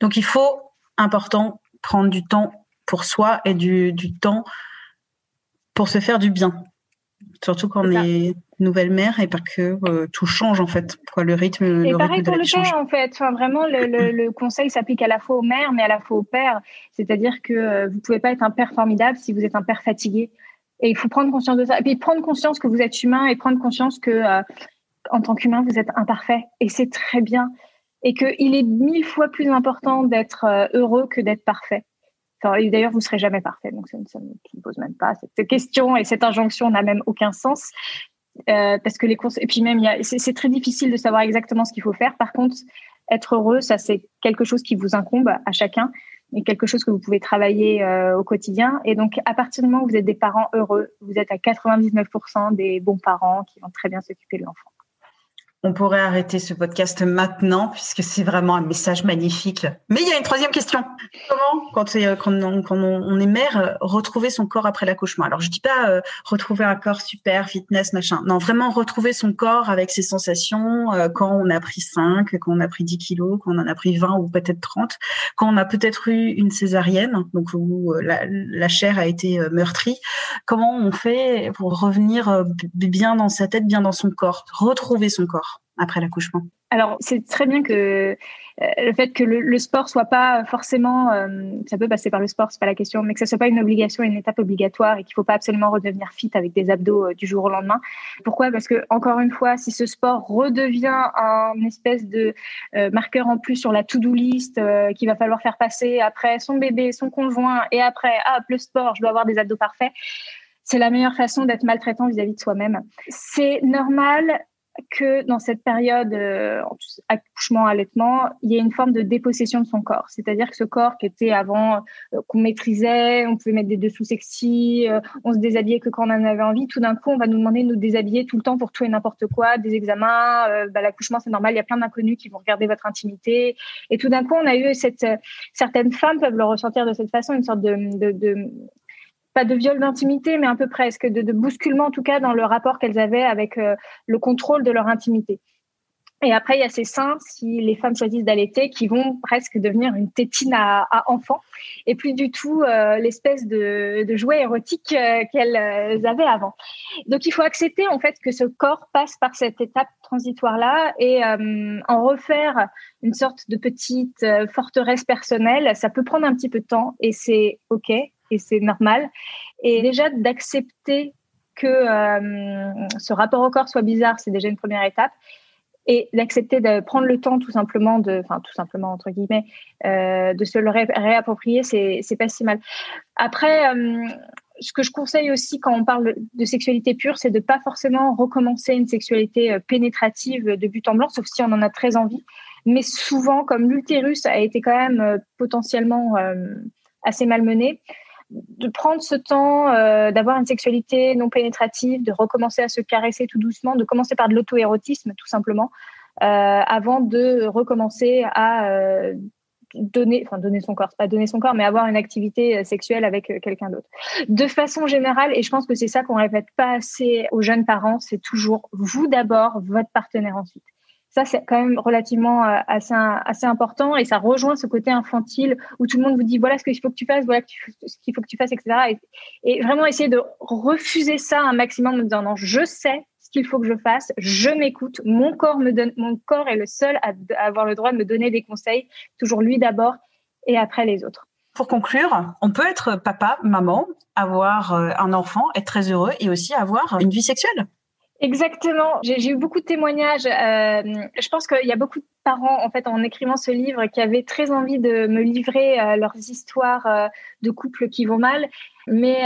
Donc 0.00 0.16
il 0.16 0.24
faut, 0.24 0.62
important, 0.96 1.60
prendre 1.82 2.08
du 2.08 2.24
temps 2.24 2.52
pour 2.86 3.04
soi 3.04 3.40
et 3.44 3.52
du 3.52 3.94
temps 4.20 4.44
pour 5.78 5.88
se 5.88 6.00
faire 6.00 6.18
du 6.18 6.32
bien. 6.32 6.52
Surtout 7.44 7.68
quand 7.68 7.86
on 7.86 7.92
est 7.92 8.34
nouvelle 8.58 8.90
mère 8.90 9.20
et 9.20 9.28
pas 9.28 9.38
que 9.38 9.78
euh, 9.84 10.08
tout 10.12 10.26
change 10.26 10.60
en 10.60 10.66
fait. 10.66 10.98
Quoi, 11.12 11.22
le 11.22 11.34
rythme. 11.34 11.86
Et 11.86 11.92
pareil 11.92 12.24
pour 12.24 12.34
le 12.34 12.42
père 12.52 12.76
en 12.76 12.88
fait. 12.88 13.12
Enfin, 13.12 13.30
vraiment, 13.30 13.64
le, 13.64 14.30
conseil 14.30 14.70
s'applique 14.70 15.02
à 15.02 15.06
la 15.06 15.20
fois 15.20 15.36
aux 15.36 15.42
mères 15.42 15.72
mais 15.72 15.84
à 15.84 15.86
la 15.86 16.00
fois 16.00 16.16
au 16.16 16.24
père. 16.24 16.60
C'est-à-dire 16.90 17.40
que 17.44 17.52
euh, 17.52 17.86
vous 17.86 18.00
pouvez 18.00 18.18
pas 18.18 18.32
être 18.32 18.42
un 18.42 18.50
père 18.50 18.72
formidable 18.72 19.18
si 19.18 19.32
vous 19.32 19.44
êtes 19.44 19.54
un 19.54 19.62
père 19.62 19.82
fatigué. 19.82 20.32
Et 20.80 20.90
il 20.90 20.96
faut 20.96 21.06
prendre 21.06 21.30
conscience 21.30 21.56
de 21.56 21.64
ça. 21.64 21.78
Et 21.78 21.82
puis 21.84 21.94
prendre 21.94 22.22
conscience 22.22 22.58
que 22.58 22.66
vous 22.66 22.82
êtes 22.82 23.00
humain 23.04 23.26
et 23.26 23.36
prendre 23.36 23.60
conscience 23.60 24.00
que 24.00 24.10
euh, 24.10 24.42
en 25.12 25.20
tant 25.20 25.36
qu'humain 25.36 25.62
vous 25.62 25.78
êtes 25.78 25.90
imparfait. 25.94 26.42
Et 26.58 26.68
c'est 26.68 26.90
très 26.90 27.20
bien. 27.20 27.50
Et 28.02 28.14
qu'il 28.14 28.56
est 28.56 28.64
mille 28.64 29.04
fois 29.04 29.28
plus 29.28 29.48
important 29.48 30.02
d'être 30.02 30.44
heureux 30.74 31.06
que 31.08 31.20
d'être 31.20 31.44
parfait. 31.44 31.84
D'ailleurs, 32.42 32.90
vous 32.92 33.00
serez 33.00 33.18
jamais 33.18 33.40
parfait, 33.40 33.70
donc 33.72 33.88
ça, 33.88 33.98
ne 33.98 34.24
me 34.24 34.62
pose 34.62 34.78
même 34.78 34.94
pas 34.94 35.14
cette 35.14 35.48
question 35.48 35.96
et 35.96 36.04
cette 36.04 36.22
injonction 36.22 36.70
n'a 36.70 36.82
même 36.82 37.02
aucun 37.06 37.32
sens. 37.32 37.70
Euh, 38.48 38.78
parce 38.78 38.98
que 38.98 39.06
les 39.06 39.16
courses, 39.16 39.38
et 39.38 39.46
puis 39.46 39.62
même, 39.62 39.80
c'est 40.02 40.34
très 40.34 40.48
difficile 40.48 40.92
de 40.92 40.96
savoir 40.96 41.22
exactement 41.22 41.64
ce 41.64 41.72
qu'il 41.72 41.82
faut 41.82 41.92
faire. 41.92 42.16
Par 42.16 42.32
contre, 42.32 42.56
être 43.10 43.34
heureux, 43.34 43.60
ça 43.60 43.78
c'est 43.78 44.06
quelque 44.22 44.44
chose 44.44 44.62
qui 44.62 44.76
vous 44.76 44.94
incombe 44.94 45.28
à 45.28 45.52
chacun 45.52 45.90
et 46.32 46.42
quelque 46.42 46.66
chose 46.66 46.84
que 46.84 46.90
vous 46.90 46.98
pouvez 46.98 47.20
travailler 47.20 47.82
euh, 47.82 48.18
au 48.18 48.22
quotidien. 48.22 48.80
Et 48.84 48.94
donc, 48.94 49.18
à 49.24 49.34
partir 49.34 49.64
du 49.64 49.68
moment 49.68 49.84
où 49.84 49.88
vous 49.88 49.96
êtes 49.96 50.04
des 50.04 50.14
parents 50.14 50.48
heureux, 50.52 50.88
vous 51.00 51.14
êtes 51.18 51.32
à 51.32 51.36
99% 51.36 52.54
des 52.54 52.80
bons 52.80 52.98
parents 52.98 53.44
qui 53.44 53.60
vont 53.60 53.70
très 53.70 53.88
bien 53.88 54.00
s'occuper 54.00 54.38
de 54.38 54.44
l'enfant. 54.44 54.70
On 55.64 55.72
pourrait 55.72 56.00
arrêter 56.00 56.38
ce 56.38 56.54
podcast 56.54 57.02
maintenant 57.02 57.68
puisque 57.68 58.04
c'est 58.04 58.22
vraiment 58.22 58.54
un 58.54 58.60
message 58.60 59.02
magnifique. 59.02 59.66
Mais 59.88 60.00
il 60.00 60.08
y 60.08 60.12
a 60.12 60.16
une 60.16 60.22
troisième 60.22 60.52
question. 60.52 60.84
Comment, 61.28 61.70
quand, 61.72 61.96
on, 62.76 63.20
est 63.20 63.26
mère, 63.26 63.76
retrouver 63.80 64.30
son 64.30 64.46
corps 64.46 64.66
après 64.66 64.86
l'accouchement? 64.86 65.24
Alors 65.24 65.40
je 65.40 65.50
dis 65.50 65.60
pas 65.60 65.88
euh, 65.88 66.00
retrouver 66.24 66.64
un 66.64 66.76
corps 66.76 67.00
super, 67.00 67.48
fitness, 67.48 67.92
machin. 67.92 68.22
Non, 68.24 68.38
vraiment 68.38 68.70
retrouver 68.70 69.12
son 69.12 69.32
corps 69.32 69.68
avec 69.68 69.90
ses 69.90 70.02
sensations 70.02 70.92
euh, 70.92 71.08
quand 71.08 71.32
on 71.32 71.50
a 71.50 71.58
pris 71.58 71.80
5, 71.80 72.38
quand 72.38 72.52
on 72.52 72.60
a 72.60 72.68
pris 72.68 72.84
10 72.84 72.98
kilos, 72.98 73.40
quand 73.42 73.52
on 73.52 73.58
en 73.58 73.66
a 73.66 73.74
pris 73.74 73.96
20 73.96 74.16
ou 74.18 74.28
peut-être 74.28 74.60
30, 74.60 74.96
quand 75.34 75.52
on 75.52 75.56
a 75.56 75.64
peut-être 75.64 76.06
eu 76.06 76.28
une 76.28 76.52
césarienne, 76.52 77.24
donc 77.34 77.48
où 77.52 77.94
euh, 77.94 78.00
la 78.02 78.68
chair 78.68 78.96
a 78.98 79.06
été 79.06 79.40
meurtrie. 79.50 79.96
Comment 80.46 80.76
on 80.76 80.92
fait 80.92 81.50
pour 81.54 81.80
revenir 81.80 82.44
bien 82.74 83.16
dans 83.16 83.28
sa 83.28 83.48
tête, 83.48 83.66
bien 83.66 83.80
dans 83.80 83.92
son 83.92 84.10
corps, 84.10 84.44
retrouver 84.52 85.08
son 85.08 85.26
corps 85.26 85.47
après 85.78 86.00
l'accouchement 86.00 86.42
Alors, 86.70 86.96
c'est 87.00 87.26
très 87.26 87.46
bien 87.46 87.62
que 87.62 88.16
euh, 88.60 88.66
le 88.78 88.92
fait 88.92 89.10
que 89.12 89.22
le, 89.22 89.58
sport 89.58 89.88
soit 89.88 90.06
pas 90.06 90.44
forcément, 90.44 91.12
euh, 91.12 91.28
ça 91.66 91.78
peut 91.78 91.88
passer 91.88 92.10
par 92.10 92.20
le 92.20 92.26
sport, 92.26 92.50
c'est 92.50 92.58
pas 92.58 92.66
la 92.66 92.74
question, 92.74 93.02
mais 93.02 93.14
que 93.14 93.20
ce 93.20 93.26
soit 93.26 93.38
pas 93.38 93.46
une 93.46 93.60
obligation, 93.60 94.02
une 94.02 94.16
étape 94.16 94.38
obligatoire 94.38 94.98
et 94.98 95.04
qu'il 95.04 95.14
faut 95.14 95.24
pas 95.24 95.34
absolument 95.34 95.70
redevenir 95.70 96.10
fit 96.12 96.30
avec 96.34 96.52
des 96.52 96.70
abdos 96.70 97.06
euh, 97.06 97.14
du 97.14 97.26
jour 97.26 97.44
au 97.44 97.48
lendemain. 97.48 97.80
Pourquoi? 98.24 98.50
Parce 98.50 98.66
que 98.66 98.84
encore 98.90 99.20
une 99.20 99.30
fois, 99.30 99.56
si 99.56 99.70
ce 99.70 99.86
sport 99.86 100.26
redevient 100.26 101.10
un 101.16 101.54
espèce 101.66 102.06
de 102.06 102.34
marqueur 102.92 103.28
en 103.28 103.38
plus 103.38 103.56
sur 103.56 103.72
la 103.72 103.84
to-do 103.84 104.12
list 104.12 104.60
qu'il 104.96 105.08
va 105.08 105.16
falloir 105.16 105.40
faire 105.40 105.56
passer 105.56 106.00
après 106.00 106.38
son 106.38 106.56
bébé, 106.56 106.92
son 106.92 107.10
conjoint 107.10 107.62
et 107.72 107.80
après 107.80 108.12
ah 108.24 108.40
le 108.48 108.58
sport, 108.58 108.94
je 108.94 109.00
dois 109.00 109.10
avoir 109.10 109.24
des 109.24 109.38
abdos 109.38 109.56
parfaits 109.56 109.92
c'est 110.64 110.78
la 110.78 110.90
meilleure 110.90 111.14
façon 111.14 111.46
d'être 111.46 111.62
maltraitant 111.62 112.08
vis-à-vis 112.08 112.34
de 112.34 112.40
soi-même. 112.40 112.82
C'est 113.08 113.60
normal 113.62 114.44
que 114.90 115.22
dans 115.24 115.38
cette 115.38 115.62
période 115.62 116.12
euh, 116.12 116.62
accouchement 117.08 117.66
allaitement, 117.66 118.28
il 118.42 118.52
y 118.52 118.58
a 118.58 118.62
une 118.62 118.72
forme 118.72 118.92
de 118.92 119.02
dépossession 119.02 119.60
de 119.60 119.66
son 119.66 119.82
corps. 119.82 120.06
C'est-à-dire 120.08 120.48
que 120.48 120.56
ce 120.56 120.64
corps 120.64 120.96
qui 120.98 121.06
était 121.06 121.30
avant 121.30 121.84
euh, 122.14 122.20
qu'on 122.26 122.38
maîtrisait, 122.38 123.26
on 123.26 123.36
pouvait 123.36 123.52
mettre 123.52 123.68
des 123.68 123.76
dessous 123.76 124.04
sexy, 124.04 124.86
euh, 124.88 125.00
on 125.24 125.32
se 125.32 125.38
déshabillait 125.38 125.80
que 125.80 125.88
quand 125.88 126.06
on 126.06 126.10
en 126.10 126.24
avait 126.24 126.42
envie. 126.42 126.66
Tout 126.66 126.80
d'un 126.80 126.94
coup, 126.94 127.10
on 127.10 127.18
va 127.18 127.26
nous 127.26 127.38
demander 127.38 127.62
de 127.62 127.68
nous 127.68 127.76
déshabiller 127.76 128.26
tout 128.26 128.36
le 128.36 128.42
temps 128.42 128.58
pour 128.58 128.72
tout 128.72 128.84
et 128.84 128.88
n'importe 128.88 129.26
quoi, 129.26 129.58
des 129.58 129.74
examens. 129.74 130.66
Bah, 130.70 130.80
l'accouchement, 130.80 131.20
c'est 131.20 131.30
normal. 131.30 131.54
Il 131.54 131.56
y 131.56 131.60
a 131.60 131.64
plein 131.64 131.78
d'inconnus 131.78 132.16
qui 132.18 132.28
vont 132.28 132.38
regarder 132.38 132.66
votre 132.66 132.86
intimité. 132.86 133.56
Et 133.90 133.98
tout 133.98 134.08
d'un 134.08 134.24
coup, 134.24 134.34
on 134.34 134.46
a 134.46 134.56
eu 134.56 134.74
cette 134.74 135.06
certaines 135.52 135.92
femmes 135.92 136.20
peuvent 136.20 136.36
le 136.36 136.44
ressentir 136.44 136.86
de 136.86 136.92
cette 136.92 137.10
façon, 137.10 137.34
une 137.34 137.42
sorte 137.42 137.60
de 137.60 138.50
de 139.44 139.54
viol 139.54 139.78
d'intimité, 139.78 140.38
mais 140.38 140.46
un 140.46 140.56
peu 140.56 140.68
presque, 140.68 141.06
de, 141.06 141.32
bousculement 141.32 141.86
en 141.86 141.90
tout 141.90 142.02
cas 142.02 142.20
dans 142.20 142.32
le 142.32 142.44
rapport 142.44 142.78
qu'elles 142.78 142.98
avaient 142.98 143.22
avec 143.22 143.58
euh, 143.58 143.76
le 144.06 144.18
contrôle 144.18 144.62
de 144.62 144.70
leur 144.70 144.86
intimité. 144.86 145.40
Et 146.20 146.32
après, 146.32 146.56
il 146.56 146.60
y 146.60 146.64
a 146.64 146.68
ces 146.68 146.82
seins, 146.82 147.16
si 147.20 147.60
les 147.60 147.76
femmes 147.76 147.94
choisissent 147.94 148.24
d'allaiter, 148.24 148.70
qui 148.70 148.88
vont 148.88 149.20
presque 149.22 149.56
devenir 149.56 149.94
une 149.94 150.10
tétine 150.10 150.52
à, 150.52 150.88
à 150.90 151.04
enfant, 151.08 151.40
et 151.86 151.94
plus 151.94 152.12
du 152.12 152.32
tout 152.32 152.62
euh, 152.62 152.98
l'espèce 152.98 153.46
de, 153.46 154.04
jouet 154.16 154.40
érotique 154.40 154.92
euh, 154.92 155.22
qu'elles 155.32 155.56
avaient 155.56 156.24
avant. 156.24 156.54
Donc, 157.06 157.24
il 157.24 157.30
faut 157.30 157.42
accepter 157.42 157.86
en 157.86 158.00
fait 158.00 158.16
que 158.20 158.32
ce 158.32 158.42
corps 158.42 158.88
passe 158.92 159.16
par 159.20 159.36
cette 159.36 159.60
étape 159.60 159.86
transitoire-là 160.02 160.92
et 160.98 161.22
en 161.24 162.02
refaire 162.02 162.66
une 163.02 163.14
sorte 163.14 163.48
de 163.48 163.56
petite 163.56 164.26
forteresse 164.52 165.04
personnelle. 165.04 165.76
Ça 165.76 165.88
peut 165.88 166.02
prendre 166.02 166.26
un 166.26 166.34
petit 166.34 166.48
peu 166.48 166.58
de 166.58 166.66
temps 166.66 166.96
et 166.98 167.12
c'est 167.12 167.60
OK 167.70 167.92
et 168.30 168.38
c'est 168.38 168.60
normal. 168.60 169.10
Et 169.62 169.82
déjà 169.82 170.10
d'accepter 170.10 171.14
que 171.58 171.66
euh, 171.66 172.88
ce 172.98 173.12
rapport 173.12 173.42
au 173.42 173.50
corps 173.50 173.68
soit 173.68 173.82
bizarre, 173.82 174.18
c'est 174.18 174.30
déjà 174.30 174.48
une 174.48 174.56
première 174.56 174.84
étape. 174.84 175.12
Et 175.90 176.10
d'accepter 176.12 176.60
de 176.60 176.80
prendre 176.80 177.06
le 177.06 177.18
temps 177.18 177.38
tout 177.38 177.50
simplement 177.50 177.98
de, 177.98 178.20
enfin 178.22 178.40
tout 178.40 178.52
simplement 178.52 178.92
entre 178.92 179.10
guillemets, 179.10 179.44
euh, 179.86 180.34
de 180.34 180.44
se 180.44 180.58
le 180.58 180.68
réapproprier, 180.68 181.62
c'est 181.62 182.00
c'est 182.02 182.16
pas 182.16 182.28
si 182.28 182.44
mal. 182.44 182.60
Après, 183.16 183.74
euh, 183.74 184.04
ce 184.60 184.74
que 184.74 184.82
je 184.82 184.90
conseille 184.90 185.30
aussi 185.30 185.60
quand 185.60 185.72
on 185.72 185.86
parle 185.86 186.14
de 186.34 186.44
sexualité 186.44 186.94
pure, 186.94 187.16
c'est 187.16 187.30
de 187.30 187.40
pas 187.40 187.58
forcément 187.64 188.14
recommencer 188.14 188.74
une 188.74 188.86
sexualité 188.86 189.56
pénétrative 189.66 190.44
de 190.44 190.66
but 190.66 190.86
en 190.88 190.94
blanc, 190.94 191.08
sauf 191.08 191.24
si 191.24 191.40
on 191.40 191.52
en 191.52 191.62
a 191.62 191.70
très 191.70 191.96
envie. 191.96 192.22
Mais 192.66 192.82
souvent, 192.82 193.44
comme 193.44 193.70
l'utérus 193.70 194.26
a 194.26 194.36
été 194.36 194.60
quand 194.60 194.76
même 194.76 195.22
potentiellement 195.38 196.16
assez 197.02 197.24
malmené, 197.24 197.80
de 198.30 198.68
prendre 198.68 199.02
ce 199.02 199.14
temps 199.14 199.72
euh, 199.72 200.10
d'avoir 200.10 200.38
une 200.38 200.46
sexualité 200.46 201.14
non 201.14 201.30
pénétrative, 201.30 202.02
de 202.04 202.12
recommencer 202.12 202.62
à 202.62 202.68
se 202.68 202.80
caresser 202.80 203.26
tout 203.26 203.38
doucement, 203.38 203.76
de 203.76 203.84
commencer 203.84 204.14
par 204.14 204.28
de 204.28 204.34
l'auto-érotisme 204.34 205.12
tout 205.16 205.26
simplement, 205.26 205.70
euh, 206.22 206.26
avant 206.26 207.00
de 207.00 207.46
recommencer 207.46 208.24
à 208.32 208.70
euh, 208.70 209.14
donner, 209.74 210.24
enfin 210.26 210.38
donner 210.38 210.60
son 210.60 210.74
corps, 210.74 210.90
pas 210.96 211.08
donner 211.08 211.26
son 211.26 211.40
corps, 211.40 211.54
mais 211.54 211.64
avoir 211.64 211.86
une 211.86 211.96
activité 211.96 212.64
sexuelle 212.64 213.04
avec 213.04 213.32
quelqu'un 213.42 213.70
d'autre. 213.70 213.88
De 214.28 214.46
façon 214.46 214.86
générale, 214.86 215.30
et 215.34 215.42
je 215.42 215.50
pense 215.50 215.66
que 215.66 215.74
c'est 215.74 215.88
ça 215.88 216.02
qu'on 216.02 216.16
répète 216.16 216.46
pas 216.56 216.72
assez 216.72 217.26
aux 217.32 217.42
jeunes 217.42 217.64
parents, 217.64 218.00
c'est 218.00 218.20
toujours 218.20 218.68
vous 218.72 219.06
d'abord, 219.06 219.60
votre 219.62 219.90
partenaire 219.90 220.36
ensuite. 220.36 220.64
C'est 221.24 221.44
quand 221.46 221.60
même 221.60 221.78
relativement 221.78 222.44
euh, 222.44 222.58
assez, 222.66 222.94
assez 222.94 223.46
important 223.46 223.96
et 223.96 224.04
ça 224.04 224.18
rejoint 224.18 224.56
ce 224.56 224.66
côté 224.66 224.90
infantile 224.90 225.56
où 225.78 225.86
tout 225.86 225.98
le 225.98 226.04
monde 226.04 226.16
vous 226.16 226.22
dit 226.22 226.38
voilà 226.38 226.58
ce 226.58 226.64
qu'il 226.64 226.78
faut 226.80 226.90
que 226.90 226.94
tu 226.94 227.06
fasses, 227.06 227.24
voilà 227.24 227.42
ce 227.46 227.96
qu'il 228.02 228.14
faut 228.14 228.20
que 228.20 228.26
tu 228.26 228.36
fasses, 228.36 228.52
etc. 228.52 228.96
Et, 229.44 229.62
vraiment 229.62 229.86
essayer 229.86 230.08
de 230.08 230.22
refuser 230.40 231.18
ça 231.18 231.40
un 231.40 231.52
maximum 231.52 232.00
en 232.00 232.02
disant 232.02 232.22
non, 232.22 232.36
je 232.36 232.64
sais 232.64 233.06
ce 233.20 233.30
qu'il 233.30 233.46
faut 233.46 233.58
que 233.58 233.66
je 233.66 233.76
fasse, 233.76 234.12
je 234.16 234.50
m'écoute, 234.50 235.00
mon 235.04 235.36
corps 235.36 235.58
me 235.58 235.72
donne, 235.72 235.92
mon 235.96 236.16
corps 236.16 236.48
est 236.48 236.56
le 236.56 236.66
seul 236.66 236.98
à, 237.02 237.12
avoir 237.38 237.66
le 237.66 237.74
droit 237.74 237.92
de 237.92 237.96
me 237.98 238.04
donner 238.04 238.30
des 238.30 238.42
conseils, 238.42 238.88
toujours 239.18 239.42
lui 239.42 239.58
d'abord 239.58 239.94
et 240.46 240.56
après 240.56 240.86
les 240.86 241.04
autres. 241.04 241.26
Pour 241.54 241.66
conclure, 241.66 242.34
on 242.40 242.50
peut 242.50 242.66
être 242.66 242.96
papa, 242.96 243.38
maman, 243.42 243.86
avoir 244.14 244.72
euh, 244.72 244.90
un 244.98 245.12
enfant, 245.12 245.44
être 245.54 245.66
très 245.66 245.90
heureux 245.90 246.12
et 246.20 246.30
aussi 246.30 246.54
avoir 246.54 246.98
une 247.00 247.10
vie 247.10 247.22
sexuelle. 247.22 247.66
Exactement. 248.20 248.98
J'ai 249.02 249.30
eu 249.30 249.36
beaucoup 249.36 249.60
de 249.60 249.64
témoignages. 249.64 250.26
Euh, 250.26 250.82
je 251.20 251.28
pense 251.28 251.46
qu'il 251.46 251.66
y 251.66 251.72
a 251.72 251.76
beaucoup 251.76 252.00
de 252.00 252.04
parents, 252.24 252.64
en 252.64 252.70
fait, 252.70 252.88
en 252.88 253.02
écrivant 253.04 253.36
ce 253.36 253.52
livre, 253.52 253.86
qui 253.86 254.00
avaient 254.00 254.24
très 254.24 254.50
envie 254.50 254.80
de 254.80 255.06
me 255.06 255.22
livrer 255.22 255.78
euh, 255.78 255.96
leurs 255.96 256.16
histoires 256.16 256.86
euh, 256.86 257.06
de 257.42 257.50
couples 257.50 257.88
qui 257.88 258.06
vont 258.06 258.18
mal, 258.18 258.48
mais 258.88 259.22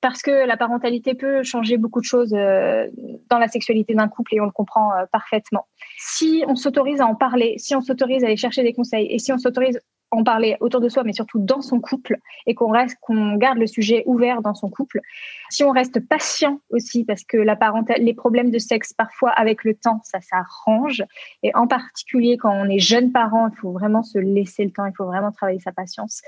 parce 0.00 0.22
que 0.22 0.30
la 0.30 0.56
parentalité 0.56 1.14
peut 1.14 1.42
changer 1.42 1.76
beaucoup 1.76 2.00
de 2.00 2.04
choses 2.04 2.30
dans 2.30 3.38
la 3.38 3.48
sexualité 3.48 3.94
d'un 3.94 4.06
couple 4.06 4.36
et 4.36 4.40
on 4.40 4.44
le 4.44 4.52
comprend 4.52 4.92
parfaitement. 5.10 5.66
Si 5.98 6.44
on 6.46 6.54
s'autorise 6.54 7.00
à 7.00 7.06
en 7.06 7.16
parler, 7.16 7.54
si 7.58 7.74
on 7.74 7.80
s'autorise 7.80 8.22
à 8.22 8.28
aller 8.28 8.36
chercher 8.36 8.62
des 8.62 8.72
conseils 8.72 9.08
et 9.10 9.18
si 9.18 9.32
on 9.32 9.38
s'autorise 9.38 9.80
en 10.10 10.24
parler 10.24 10.56
autour 10.60 10.80
de 10.80 10.88
soi, 10.88 11.04
mais 11.04 11.12
surtout 11.12 11.38
dans 11.38 11.62
son 11.62 11.80
couple, 11.80 12.16
et 12.46 12.54
qu'on 12.54 12.70
reste, 12.70 12.96
qu'on 13.00 13.36
garde 13.36 13.58
le 13.58 13.66
sujet 13.66 14.02
ouvert 14.06 14.42
dans 14.42 14.54
son 14.54 14.68
couple. 14.68 15.00
Si 15.50 15.64
on 15.64 15.70
reste 15.70 16.06
patient 16.06 16.60
aussi, 16.70 17.04
parce 17.04 17.24
que 17.24 17.36
la 17.36 17.56
les 17.98 18.14
problèmes 18.14 18.50
de 18.50 18.58
sexe, 18.58 18.92
parfois 18.92 19.30
avec 19.30 19.64
le 19.64 19.74
temps, 19.74 20.00
ça 20.04 20.20
s'arrange. 20.20 21.04
Et 21.42 21.54
en 21.54 21.66
particulier 21.66 22.36
quand 22.36 22.52
on 22.52 22.68
est 22.68 22.78
jeune 22.78 23.12
parent, 23.12 23.48
il 23.48 23.56
faut 23.56 23.72
vraiment 23.72 24.02
se 24.02 24.18
laisser 24.18 24.64
le 24.64 24.70
temps, 24.70 24.86
il 24.86 24.94
faut 24.96 25.04
vraiment 25.04 25.30
travailler 25.30 25.60
sa 25.60 25.72
patience. 25.72 26.22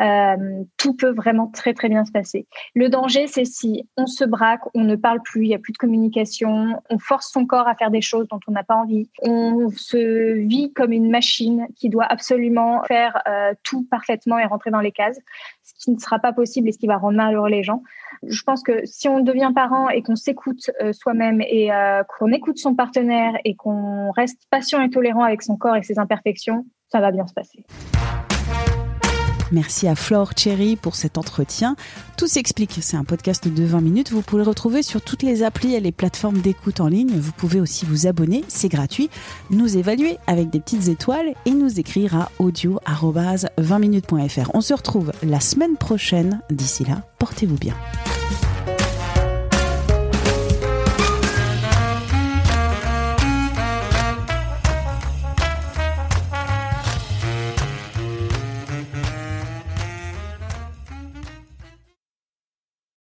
Euh, 0.00 0.64
tout 0.76 0.94
peut 0.94 1.10
vraiment 1.10 1.46
très 1.48 1.74
très 1.74 1.88
bien 1.88 2.04
se 2.04 2.12
passer. 2.12 2.46
Le 2.74 2.88
danger, 2.88 3.26
c'est 3.26 3.44
si 3.44 3.88
on 3.96 4.06
se 4.06 4.24
braque, 4.24 4.62
on 4.74 4.84
ne 4.84 4.96
parle 4.96 5.20
plus, 5.22 5.44
il 5.44 5.48
n'y 5.48 5.54
a 5.54 5.58
plus 5.58 5.72
de 5.72 5.78
communication, 5.78 6.82
on 6.88 6.98
force 6.98 7.30
son 7.30 7.46
corps 7.46 7.68
à 7.68 7.74
faire 7.74 7.90
des 7.90 8.00
choses 8.00 8.26
dont 8.28 8.40
on 8.48 8.52
n'a 8.52 8.64
pas 8.64 8.76
envie, 8.76 9.08
on 9.22 9.68
se 9.70 10.34
vit 10.46 10.72
comme 10.72 10.92
une 10.92 11.10
machine 11.10 11.66
qui 11.76 11.88
doit 11.88 12.06
absolument 12.06 12.82
euh, 13.28 13.54
tout 13.62 13.86
parfaitement 13.90 14.38
et 14.38 14.44
rentrer 14.44 14.70
dans 14.70 14.80
les 14.80 14.92
cases, 14.92 15.18
ce 15.62 15.72
qui 15.78 15.90
ne 15.90 15.98
sera 15.98 16.18
pas 16.18 16.32
possible 16.32 16.68
et 16.68 16.72
ce 16.72 16.78
qui 16.78 16.86
va 16.86 16.96
rendre 16.96 17.16
malheureux 17.16 17.50
les 17.50 17.62
gens. 17.62 17.82
Je 18.22 18.42
pense 18.42 18.62
que 18.62 18.84
si 18.84 19.08
on 19.08 19.20
devient 19.20 19.52
parent 19.54 19.88
et 19.88 20.02
qu'on 20.02 20.16
s'écoute 20.16 20.70
euh, 20.80 20.92
soi-même 20.92 21.40
et 21.40 21.72
euh, 21.72 22.02
qu'on 22.04 22.32
écoute 22.32 22.58
son 22.58 22.74
partenaire 22.74 23.34
et 23.44 23.54
qu'on 23.54 24.10
reste 24.10 24.42
patient 24.50 24.80
et 24.82 24.90
tolérant 24.90 25.24
avec 25.24 25.42
son 25.42 25.56
corps 25.56 25.76
et 25.76 25.82
ses 25.82 25.98
imperfections, 25.98 26.66
ça 26.88 27.00
va 27.00 27.10
bien 27.10 27.26
se 27.26 27.34
passer. 27.34 27.64
Merci 29.52 29.88
à 29.88 29.94
Flore 29.94 30.32
Cherry 30.36 30.76
pour 30.76 30.94
cet 30.94 31.18
entretien. 31.18 31.76
Tout 32.16 32.26
s'explique, 32.26 32.78
c'est 32.80 32.96
un 32.96 33.04
podcast 33.04 33.48
de 33.48 33.64
20 33.64 33.80
minutes. 33.80 34.12
Vous 34.12 34.22
pouvez 34.22 34.42
le 34.42 34.48
retrouver 34.48 34.82
sur 34.82 35.02
toutes 35.02 35.22
les 35.22 35.42
applis 35.42 35.74
et 35.74 35.80
les 35.80 35.92
plateformes 35.92 36.38
d'écoute 36.38 36.80
en 36.80 36.88
ligne. 36.88 37.18
Vous 37.18 37.32
pouvez 37.32 37.60
aussi 37.60 37.86
vous 37.86 38.06
abonner, 38.06 38.44
c'est 38.48 38.68
gratuit, 38.68 39.10
nous 39.50 39.76
évaluer 39.76 40.18
avec 40.26 40.50
des 40.50 40.60
petites 40.60 40.88
étoiles 40.88 41.34
et 41.46 41.50
nous 41.50 41.80
écrire 41.80 42.14
à 42.14 42.30
audio-20minutes.fr. 42.38 44.50
On 44.54 44.60
se 44.60 44.74
retrouve 44.74 45.12
la 45.22 45.40
semaine 45.40 45.76
prochaine. 45.76 46.40
D'ici 46.50 46.84
là, 46.84 47.02
portez-vous 47.18 47.56
bien. 47.56 47.74